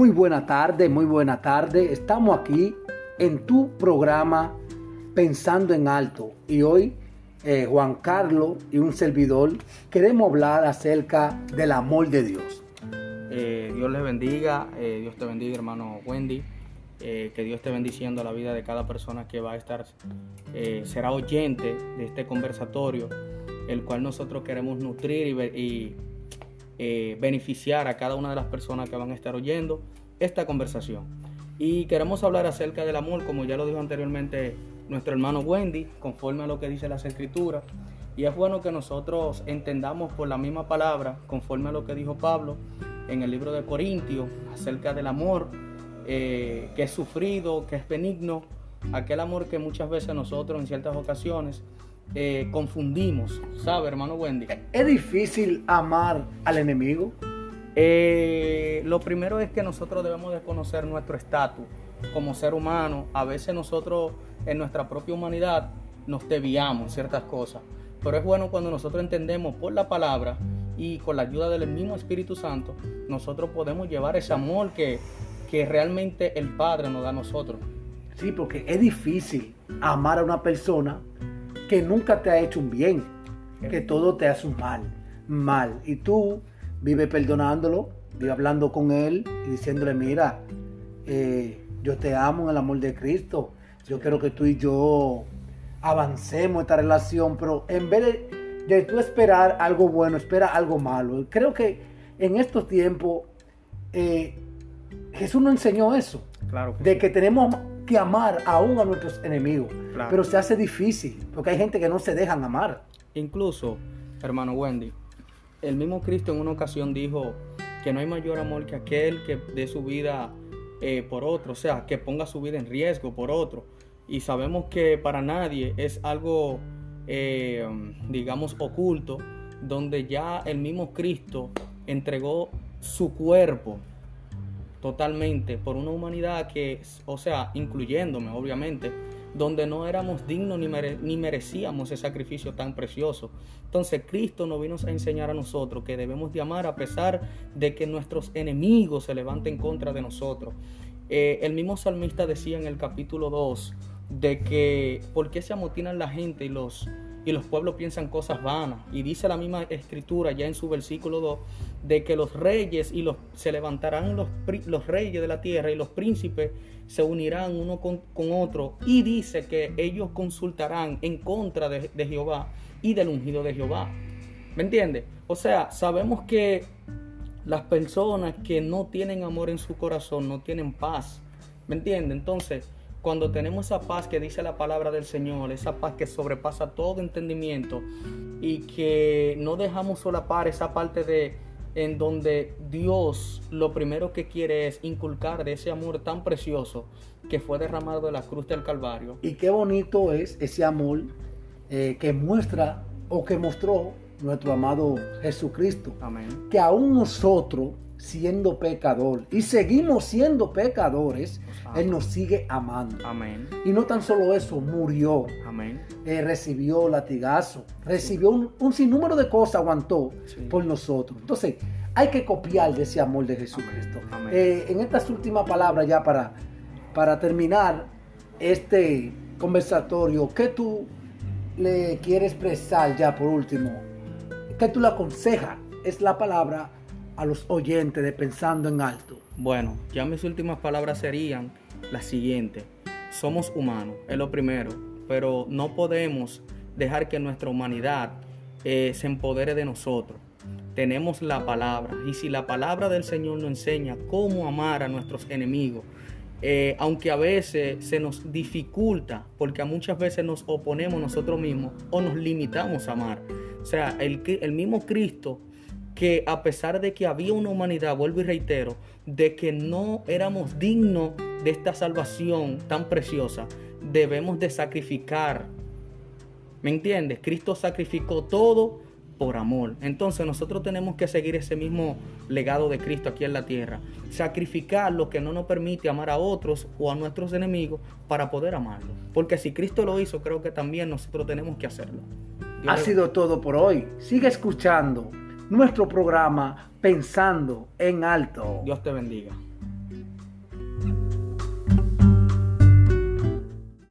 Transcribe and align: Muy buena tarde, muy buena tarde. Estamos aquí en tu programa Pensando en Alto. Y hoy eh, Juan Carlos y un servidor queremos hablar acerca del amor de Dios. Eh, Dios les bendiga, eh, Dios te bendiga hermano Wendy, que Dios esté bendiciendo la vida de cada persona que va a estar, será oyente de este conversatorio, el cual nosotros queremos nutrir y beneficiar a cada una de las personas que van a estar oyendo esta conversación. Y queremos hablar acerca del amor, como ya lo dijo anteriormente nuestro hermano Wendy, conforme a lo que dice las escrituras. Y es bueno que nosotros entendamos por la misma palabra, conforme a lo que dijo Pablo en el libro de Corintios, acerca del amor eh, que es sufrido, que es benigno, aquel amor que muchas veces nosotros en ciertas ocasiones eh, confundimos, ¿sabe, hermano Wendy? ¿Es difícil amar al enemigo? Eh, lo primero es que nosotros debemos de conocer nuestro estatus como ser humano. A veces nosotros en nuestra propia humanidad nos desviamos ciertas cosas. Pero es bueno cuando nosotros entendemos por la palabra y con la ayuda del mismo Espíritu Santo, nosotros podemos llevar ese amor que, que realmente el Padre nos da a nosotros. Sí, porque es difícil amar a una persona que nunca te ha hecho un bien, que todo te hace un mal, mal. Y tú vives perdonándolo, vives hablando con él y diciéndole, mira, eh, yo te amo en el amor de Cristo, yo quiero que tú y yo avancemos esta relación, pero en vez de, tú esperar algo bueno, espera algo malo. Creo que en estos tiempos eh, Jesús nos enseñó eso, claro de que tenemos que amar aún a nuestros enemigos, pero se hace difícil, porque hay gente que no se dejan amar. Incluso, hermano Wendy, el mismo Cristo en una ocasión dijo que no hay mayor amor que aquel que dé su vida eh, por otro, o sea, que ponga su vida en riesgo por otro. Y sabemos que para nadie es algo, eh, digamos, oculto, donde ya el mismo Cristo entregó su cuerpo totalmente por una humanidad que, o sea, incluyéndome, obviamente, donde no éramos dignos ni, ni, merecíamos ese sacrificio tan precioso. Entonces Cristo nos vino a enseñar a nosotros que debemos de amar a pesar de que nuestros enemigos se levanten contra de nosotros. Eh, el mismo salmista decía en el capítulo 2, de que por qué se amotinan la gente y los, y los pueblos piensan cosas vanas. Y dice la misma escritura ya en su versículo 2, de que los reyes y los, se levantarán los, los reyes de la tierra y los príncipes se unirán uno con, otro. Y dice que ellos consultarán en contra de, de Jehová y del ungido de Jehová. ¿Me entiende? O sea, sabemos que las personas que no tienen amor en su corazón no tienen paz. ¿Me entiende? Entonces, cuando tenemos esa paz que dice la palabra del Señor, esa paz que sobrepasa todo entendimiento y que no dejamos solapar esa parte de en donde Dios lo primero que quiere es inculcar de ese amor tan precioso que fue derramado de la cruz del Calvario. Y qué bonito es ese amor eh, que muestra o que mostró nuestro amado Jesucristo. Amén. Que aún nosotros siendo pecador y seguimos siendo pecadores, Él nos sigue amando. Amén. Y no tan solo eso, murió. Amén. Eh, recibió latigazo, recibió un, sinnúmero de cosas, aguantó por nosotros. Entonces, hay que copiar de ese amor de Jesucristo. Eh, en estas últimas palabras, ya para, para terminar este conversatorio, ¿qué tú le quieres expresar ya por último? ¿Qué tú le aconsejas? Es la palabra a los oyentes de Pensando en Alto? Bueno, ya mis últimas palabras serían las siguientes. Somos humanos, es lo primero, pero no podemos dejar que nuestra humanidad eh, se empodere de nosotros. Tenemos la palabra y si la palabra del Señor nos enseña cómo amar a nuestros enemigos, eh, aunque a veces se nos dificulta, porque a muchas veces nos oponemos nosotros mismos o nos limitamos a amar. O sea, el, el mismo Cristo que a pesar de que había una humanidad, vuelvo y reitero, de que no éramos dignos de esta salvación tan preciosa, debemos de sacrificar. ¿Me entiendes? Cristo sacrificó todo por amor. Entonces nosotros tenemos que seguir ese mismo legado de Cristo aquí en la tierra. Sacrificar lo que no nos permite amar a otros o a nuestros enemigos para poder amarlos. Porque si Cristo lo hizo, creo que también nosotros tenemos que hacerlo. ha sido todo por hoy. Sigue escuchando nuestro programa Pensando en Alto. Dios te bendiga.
Muy 0.00 0.08
buena 0.08 0.46
tarde, 0.46 0.88
muy 0.88 1.04
buena 1.04 1.42
tarde. 1.42 1.92
Estamos 1.92 2.38
aquí 2.38 2.74
en 3.18 3.44
tu 3.44 3.76
programa 3.76 4.56
Pensando 5.14 5.74
en 5.74 5.88
Alto. 5.88 6.32
Y 6.48 6.62
hoy 6.62 6.94
eh, 7.44 7.66
Juan 7.68 7.96
Carlos 7.96 8.56
y 8.72 8.78
un 8.78 8.94
servidor 8.94 9.58
queremos 9.90 10.30
hablar 10.30 10.64
acerca 10.64 11.38
del 11.54 11.70
amor 11.70 12.08
de 12.08 12.22
Dios. 12.22 12.64
Eh, 13.30 13.74
Dios 13.76 13.90
les 13.90 14.02
bendiga, 14.02 14.68
eh, 14.78 15.00
Dios 15.02 15.16
te 15.16 15.26
bendiga 15.26 15.56
hermano 15.56 16.00
Wendy, 16.06 16.42
que 16.98 17.44
Dios 17.44 17.56
esté 17.56 17.70
bendiciendo 17.70 18.24
la 18.24 18.32
vida 18.32 18.54
de 18.54 18.62
cada 18.62 18.86
persona 18.86 19.28
que 19.28 19.40
va 19.40 19.52
a 19.52 19.56
estar, 19.56 19.84
será 20.84 21.12
oyente 21.12 21.74
de 21.74 22.06
este 22.06 22.24
conversatorio, 22.24 23.10
el 23.68 23.84
cual 23.84 24.02
nosotros 24.02 24.44
queremos 24.44 24.78
nutrir 24.78 25.26
y 25.54 25.94
beneficiar 27.20 27.86
a 27.86 27.98
cada 27.98 28.14
una 28.14 28.30
de 28.30 28.36
las 28.36 28.46
personas 28.46 28.88
que 28.88 28.96
van 28.96 29.10
a 29.10 29.14
estar 29.14 29.34
oyendo 29.34 29.82
esta 30.20 30.46
conversación. 30.46 31.04
Y 31.58 31.86
queremos 31.86 32.22
hablar 32.24 32.46
acerca 32.46 32.84
del 32.84 32.96
amor, 32.96 33.24
como 33.26 33.44
ya 33.44 33.56
lo 33.56 33.66
dijo 33.66 33.80
anteriormente 33.80 34.56
nuestro 34.88 35.12
hermano 35.12 35.40
Wendy, 35.40 35.86
conforme 35.98 36.44
a 36.44 36.46
lo 36.46 36.60
que 36.60 36.68
dice 36.68 36.88
las 36.88 37.04
escrituras. 37.04 37.64
Y 38.16 38.24
es 38.24 38.34
bueno 38.34 38.60
que 38.60 38.72
nosotros 38.72 39.42
entendamos 39.46 40.12
por 40.12 40.28
la 40.28 40.38
misma 40.38 40.68
palabra, 40.68 41.18
conforme 41.26 41.70
a 41.70 41.72
lo 41.72 41.84
que 41.84 41.94
dijo 41.94 42.16
Pablo 42.16 42.56
en 43.08 43.22
el 43.22 43.30
libro 43.30 43.52
de 43.52 43.64
Corintios, 43.64 44.28
acerca 44.52 44.94
del 44.94 45.06
amor 45.06 45.48
eh, 46.06 46.70
que 46.76 46.84
es 46.84 46.90
sufrido, 46.90 47.66
que 47.66 47.76
es 47.76 47.88
benigno, 47.88 48.42
aquel 48.92 49.20
amor 49.20 49.46
que 49.46 49.58
muchas 49.58 49.88
veces 49.88 50.14
nosotros 50.14 50.60
en 50.60 50.66
ciertas 50.66 50.96
ocasiones 50.96 51.62
eh, 52.14 52.48
confundimos, 52.50 53.40
¿sabe, 53.62 53.88
hermano 53.88 54.14
Wendy? 54.14 54.46
¿Es 54.72 54.86
difícil 54.86 55.62
amar 55.66 56.24
al 56.44 56.58
enemigo? 56.58 57.12
Eh, 57.76 58.82
lo 58.84 59.00
primero 59.00 59.40
es 59.40 59.50
que 59.50 59.62
nosotros 59.62 60.02
debemos 60.02 60.32
de 60.32 60.40
conocer 60.40 60.84
nuestro 60.84 61.16
estatus 61.16 61.64
como 62.12 62.34
ser 62.34 62.54
humano. 62.54 63.06
A 63.12 63.24
veces 63.24 63.54
nosotros 63.54 64.12
en 64.46 64.58
nuestra 64.58 64.88
propia 64.88 65.14
humanidad 65.14 65.70
nos 66.06 66.28
desviamos 66.28 66.92
ciertas 66.92 67.22
cosas. 67.24 67.62
Pero 68.02 68.16
es 68.16 68.24
bueno 68.24 68.50
cuando 68.50 68.70
nosotros 68.70 69.02
entendemos 69.02 69.54
por 69.56 69.72
la 69.72 69.88
palabra 69.88 70.38
y 70.76 70.98
con 70.98 71.16
la 71.16 71.22
ayuda 71.22 71.50
del 71.50 71.66
mismo 71.68 71.94
Espíritu 71.94 72.34
Santo, 72.34 72.74
nosotros 73.08 73.50
podemos 73.50 73.88
llevar 73.88 74.16
ese 74.16 74.32
amor 74.32 74.72
que, 74.72 74.98
que 75.50 75.66
realmente 75.66 76.38
el 76.38 76.56
Padre 76.56 76.88
nos 76.88 77.02
da 77.02 77.10
a 77.10 77.12
nosotros. 77.12 77.60
Sí, 78.14 78.32
porque 78.32 78.64
es 78.66 78.80
difícil 78.80 79.54
amar 79.80 80.18
a 80.18 80.24
una 80.24 80.42
persona 80.42 81.00
que 81.68 81.82
nunca 81.82 82.22
te 82.22 82.30
ha 82.30 82.38
hecho 82.38 82.60
un 82.60 82.70
bien, 82.70 83.04
que 83.68 83.80
todo 83.80 84.16
te 84.16 84.26
hace 84.26 84.46
un 84.46 84.56
mal, 84.56 84.82
mal. 85.28 85.80
Y 85.84 85.96
tú 85.96 86.40
vives 86.80 87.08
perdonándolo, 87.08 87.90
vives 88.18 88.32
hablando 88.32 88.72
con 88.72 88.92
él 88.92 89.24
y 89.46 89.50
diciéndole, 89.50 89.94
mira, 89.94 90.40
eh, 91.06 91.66
yo 91.82 91.96
te 91.96 92.14
amo 92.14 92.44
en 92.44 92.50
el 92.50 92.56
amor 92.56 92.80
de 92.80 92.94
Cristo, 92.94 93.52
yo 93.86 93.98
quiero 93.98 94.18
que 94.18 94.30
tú 94.30 94.46
y 94.46 94.56
yo 94.56 95.24
avancemos 95.80 96.62
esta 96.62 96.76
relación, 96.76 97.36
pero 97.36 97.64
en 97.68 97.88
vez 97.88 98.30
de, 98.68 98.82
tú 98.82 98.98
esperar 98.98 99.56
algo 99.60 99.88
bueno, 99.88 100.16
espera 100.16 100.46
algo 100.46 100.78
malo. 100.78 101.26
Creo 101.28 101.52
que 101.52 101.82
en 102.18 102.36
estos 102.36 102.68
tiempos 102.68 103.22
eh, 103.92 104.38
Jesús 105.12 105.42
nos 105.42 105.52
enseñó 105.52 105.94
eso, 105.94 106.22
claro 106.48 106.76
de 106.78 106.98
que 106.98 107.10
tenemos 107.10 107.54
que 107.86 107.98
amar 107.98 108.38
aún 108.46 108.78
a 108.78 108.84
nuestros 108.84 109.20
enemigos, 109.24 109.72
pero 110.08 110.22
se 110.22 110.36
hace 110.36 110.54
difícil, 110.54 111.18
porque 111.34 111.50
hay 111.50 111.58
gente 111.58 111.80
que 111.80 111.88
no 111.88 111.98
se 111.98 112.14
dejan 112.14 112.44
amar. 112.44 112.84
Incluso, 113.14 113.78
hermano 114.22 114.52
Wendy, 114.52 114.92
el 115.62 115.76
mismo 115.76 116.00
Cristo 116.00 116.32
en 116.32 116.40
una 116.40 116.52
ocasión 116.52 116.94
dijo 116.94 117.34
que 117.84 117.92
no 117.92 118.00
hay 118.00 118.06
mayor 118.06 118.38
amor 118.38 118.66
que 118.66 118.76
aquel 118.76 119.22
que 119.24 119.36
dé 119.36 119.66
su 119.66 119.82
vida 119.82 120.32
eh, 120.80 121.02
por 121.02 121.24
otro, 121.24 121.52
o 121.52 121.56
sea, 121.56 121.86
que 121.86 121.98
ponga 121.98 122.26
su 122.26 122.40
vida 122.40 122.58
en 122.58 122.66
riesgo 122.66 123.14
por 123.14 123.30
otro. 123.30 123.64
Y 124.08 124.20
sabemos 124.20 124.66
que 124.66 124.98
para 124.98 125.22
nadie 125.22 125.74
es 125.76 126.00
algo, 126.02 126.58
eh, 127.06 127.66
digamos, 128.08 128.56
oculto, 128.58 129.18
donde 129.62 130.06
ya 130.06 130.38
el 130.46 130.58
mismo 130.58 130.92
Cristo 130.92 131.50
entregó 131.86 132.50
su 132.80 133.14
cuerpo 133.14 133.78
totalmente 134.80 135.58
por 135.58 135.76
una 135.76 135.90
humanidad 135.90 136.48
que, 136.48 136.80
o 137.04 137.18
sea, 137.18 137.50
incluyéndome, 137.54 138.30
obviamente, 138.30 138.90
donde 139.34 139.66
no 139.66 139.86
éramos 139.86 140.26
dignos 140.26 140.58
ni, 140.58 140.68
ni, 141.02 141.16
merecíamos 141.16 141.90
ese 141.90 142.02
sacrificio 142.02 142.54
tan 142.54 142.74
precioso. 142.74 143.30
Entonces 143.64 144.02
Cristo 144.06 144.46
nos 144.46 144.60
vino 144.60 144.76
a 144.84 144.90
enseñar 144.90 145.30
a 145.30 145.34
nosotros 145.34 145.84
que 145.84 145.96
debemos 145.96 146.32
de 146.32 146.40
amar 146.40 146.66
a 146.66 146.74
pesar 146.74 147.22
de 147.54 147.74
que 147.74 147.86
nuestros 147.86 148.30
enemigos 148.34 149.04
se 149.04 149.14
levanten 149.14 149.56
contra 149.56 149.92
de 149.92 150.02
nosotros. 150.02 150.54
Eh, 151.08 151.40
el 151.42 151.52
mismo 151.52 151.76
salmista 151.76 152.26
decía 152.26 152.58
en 152.58 152.66
el 152.66 152.76
capítulo 152.76 153.30
2, 153.30 153.74
de 154.10 154.40
que 154.40 155.00
por 155.14 155.30
qué 155.30 155.40
se 155.40 155.52
amotinan 155.52 155.98
la 155.98 156.08
gente 156.08 156.44
y 156.44 156.48
los, 156.48 156.88
y 157.24 157.32
los 157.32 157.46
pueblos 157.46 157.74
piensan 157.74 158.08
cosas 158.08 158.42
vanas. 158.42 158.80
Y 158.92 159.02
dice 159.02 159.28
la 159.28 159.36
misma 159.36 159.62
escritura 159.64 160.32
ya 160.32 160.46
en 160.46 160.54
su 160.54 160.68
versículo 160.68 161.20
2, 161.20 161.38
de 161.84 162.04
que 162.04 162.16
los 162.16 162.34
reyes 162.34 162.92
y 162.92 163.02
los, 163.02 163.16
se 163.34 163.52
levantarán 163.52 164.16
los, 164.16 164.28
los 164.66 164.86
reyes 164.86 165.20
de 165.20 165.28
la 165.28 165.40
tierra 165.40 165.70
y 165.70 165.76
los 165.76 165.88
príncipes 165.88 166.52
se 166.86 167.02
unirán 167.02 167.56
uno 167.56 167.80
con, 167.80 168.00
otro. 168.32 168.74
Y 168.86 169.02
dice 169.02 169.46
que 169.46 169.72
ellos 169.76 170.10
consultarán 170.12 170.98
en 171.02 171.18
contra 171.18 171.68
de, 171.68 171.90
de 171.94 172.06
Jehová 172.06 172.52
y 172.82 172.94
del 172.94 173.08
ungido 173.08 173.42
de 173.42 173.54
Jehová. 173.54 173.90
¿Me 174.56 174.62
entiende? 174.62 175.04
O 175.26 175.36
sea, 175.36 175.70
sabemos 175.70 176.22
que 176.22 176.64
las 177.44 177.62
personas 177.62 178.34
que 178.44 178.60
no 178.60 178.86
tienen 178.86 179.22
amor 179.22 179.50
en 179.50 179.58
su 179.58 179.76
corazón 179.76 180.28
no 180.28 180.40
tienen 180.40 180.72
paz. 180.72 181.22
¿Me 181.68 181.76
entiende? 181.76 182.14
Entonces, 182.14 182.68
cuando 183.02 183.30
tenemos 183.30 183.66
esa 183.66 183.80
paz 183.80 184.08
que 184.08 184.20
dice 184.20 184.42
la 184.42 184.56
palabra 184.56 184.90
del 184.90 185.04
Señor, 185.04 185.52
esa 185.52 185.76
paz 185.76 185.94
que 185.94 186.06
sobrepasa 186.06 186.70
todo 186.72 187.00
entendimiento 187.00 187.82
y 188.40 188.60
que 188.60 189.36
no 189.38 189.56
dejamos 189.56 190.00
solapar 190.00 190.48
esa 190.48 190.72
parte 190.74 191.04
de 191.04 191.36
en 191.74 191.98
donde 191.98 192.54
Dios 192.68 193.42
lo 193.50 193.72
primero 193.72 194.12
que 194.12 194.28
quiere 194.28 194.66
es 194.66 194.80
inculcar 194.82 195.44
de 195.44 195.52
ese 195.52 195.70
amor 195.70 196.00
tan 196.00 196.24
precioso 196.24 196.86
que 197.28 197.38
fue 197.38 197.58
derramado 197.58 198.00
de 198.00 198.12
la 198.12 198.22
cruz 198.22 198.46
del 198.48 198.64
Calvario. 198.64 199.18
Y 199.22 199.34
qué 199.34 199.50
bonito 199.50 200.12
es 200.12 200.36
ese 200.40 200.64
amor 200.64 201.02
eh, 201.68 201.96
que 202.00 202.12
muestra 202.12 202.84
o 203.08 203.24
que 203.24 203.38
mostró 203.38 203.92
nuestro 204.20 204.52
amado 204.52 204.96
Jesucristo. 205.22 205.92
Amén. 206.00 206.48
Que 206.50 206.58
aún 206.58 206.92
nosotros 206.92 207.70
siendo 208.00 208.58
pecador 208.58 209.26
y 209.30 209.42
seguimos 209.42 210.04
siendo 210.04 210.52
pecadores, 210.52 211.40
Él 211.76 211.90
nos 211.90 212.06
sigue 212.06 212.46
amando. 212.48 213.06
Amén. 213.06 213.46
Y 213.64 213.70
no 213.70 213.84
tan 213.84 214.02
solo 214.02 214.34
eso, 214.34 214.60
murió. 214.60 215.26
Amén. 215.46 215.82
Eh, 216.06 216.22
recibió 216.22 216.88
latigazo, 216.88 217.64
recibió 217.84 218.30
un, 218.30 218.72
sinnúmero 218.72 219.16
de 219.16 219.28
cosas, 219.28 219.56
aguantó 219.56 220.12
por 220.48 220.64
nosotros. 220.64 221.18
Entonces, 221.20 221.56
hay 221.94 222.08
que 222.08 222.24
copiar 222.24 222.74
de 222.74 222.84
ese 222.84 223.00
amor 223.00 223.26
de 223.26 223.36
Jesucristo. 223.36 224.00
Eh, 224.32 224.64
en 224.68 224.80
estas 224.80 225.10
últimas 225.10 225.48
palabras, 225.48 225.86
ya 225.86 226.02
para, 226.02 226.32
para 226.94 227.20
terminar 227.20 227.86
este 228.38 229.12
conversatorio, 229.38 230.28
¿qué 230.34 230.48
tú 230.48 230.86
le 231.58 231.98
quieres 231.98 232.32
expresar 232.32 232.96
ya 232.96 233.14
por 233.14 233.26
último? 233.26 233.70
¿Qué 234.58 234.68
tú 234.68 234.80
le 234.80 234.88
aconsejas? 234.88 235.58
Es 235.84 236.00
la 236.00 236.16
palabra 236.16 236.70
a 237.20 237.26
los 237.26 237.44
oyentes 237.48 238.02
de 238.02 238.12
Pensando 238.12 238.70
en 238.70 238.80
Alto? 238.80 239.18
Bueno, 239.36 239.76
ya 239.92 240.06
mis 240.06 240.24
últimas 240.24 240.58
palabras 240.60 241.00
serían 241.00 241.52
las 241.92 242.06
siguientes. 242.06 242.64
Somos 243.10 243.52
humanos, 243.54 243.96
es 244.08 244.16
lo 244.16 244.30
primero, 244.30 244.70
pero 245.06 245.44
no 245.50 245.76
podemos 245.76 246.40
dejar 246.78 247.10
que 247.10 247.18
nuestra 247.18 247.50
humanidad 247.50 248.12
eh, 248.64 248.92
se 248.94 249.06
empodere 249.06 249.54
de 249.54 249.66
nosotros. 249.66 250.18
Tenemos 250.74 251.20
la 251.20 251.44
palabra 251.44 251.94
y 252.08 252.14
si 252.14 252.30
la 252.30 252.46
palabra 252.46 252.88
del 252.88 253.04
Señor 253.04 253.36
nos 253.36 253.48
enseña 253.50 253.98
cómo 254.08 254.48
amar 254.48 254.82
a 254.82 254.88
nuestros 254.88 255.26
enemigos, 255.28 255.84
eh, 256.40 256.74
aunque 256.78 257.10
a 257.10 257.16
veces 257.16 257.84
se 257.84 258.00
nos 258.00 258.32
dificulta, 258.32 259.26
porque 259.36 259.60
a 259.60 259.66
muchas 259.66 259.98
veces 259.98 260.24
nos 260.24 260.42
oponemos 260.46 260.98
nosotros 260.98 261.38
mismos 261.38 261.74
o 261.90 262.00
nos 262.00 262.16
limitamos 262.16 262.88
a 262.88 262.92
amar. 262.92 263.20
O 263.60 263.66
sea, 263.66 263.94
el, 264.00 264.22
el 264.40 264.52
mismo 264.52 264.86
Cristo 264.86 265.38
que 266.00 266.24
a 266.26 266.42
pesar 266.42 266.80
de 266.80 266.94
que 266.94 267.06
había 267.06 267.34
una 267.34 267.50
humanidad, 267.50 267.94
vuelvo 267.94 268.22
y 268.22 268.24
reitero, 268.24 268.74
de 269.04 269.36
que 269.36 269.52
no 269.52 270.02
éramos 270.06 270.58
dignos 270.58 271.10
de 271.44 271.50
esta 271.50 271.74
salvación 271.74 272.56
tan 272.68 272.88
preciosa, 272.88 273.46
debemos 273.92 274.38
de 274.38 274.48
sacrificar. 274.48 275.44
¿Me 276.62 276.70
entiendes? 276.70 277.18
Cristo 277.20 277.54
sacrificó 277.54 278.24
todo 278.24 278.80
por 279.18 279.36
amor. 279.36 279.74
Entonces 279.82 280.24
nosotros 280.24 280.62
tenemos 280.62 280.94
que 280.94 281.06
seguir 281.06 281.36
ese 281.36 281.54
mismo 281.54 281.98
legado 282.30 282.70
de 282.70 282.78
Cristo 282.78 283.10
aquí 283.10 283.26
en 283.26 283.34
la 283.34 283.44
tierra. 283.44 283.80
Sacrificar 284.10 284.94
lo 284.94 285.10
que 285.10 285.20
no 285.20 285.34
nos 285.34 285.44
permite 285.44 285.90
amar 285.90 286.08
a 286.08 286.16
otros 286.16 286.66
o 286.78 286.90
a 286.90 286.94
nuestros 286.94 287.34
enemigos 287.34 287.78
para 288.08 288.30
poder 288.30 288.54
amarlos. 288.54 288.96
Porque 289.12 289.36
si 289.36 289.52
Cristo 289.52 289.84
lo 289.84 290.00
hizo, 290.00 290.22
creo 290.22 290.40
que 290.40 290.50
también 290.50 290.88
nosotros 290.88 291.26
tenemos 291.26 291.58
que 291.58 291.66
hacerlo. 291.66 292.00
ha 292.66 292.78
sido 292.78 293.10
todo 293.10 293.42
por 293.42 293.54
hoy. 293.54 293.86
Sigue 293.98 294.28
escuchando 294.28 295.10
nuestro 295.50 295.86
programa 295.86 296.70
Pensando 296.80 297.68
en 297.78 298.04
Alto. 298.04 298.62
Dios 298.64 298.82
te 298.82 298.92
bendiga. 298.92 299.32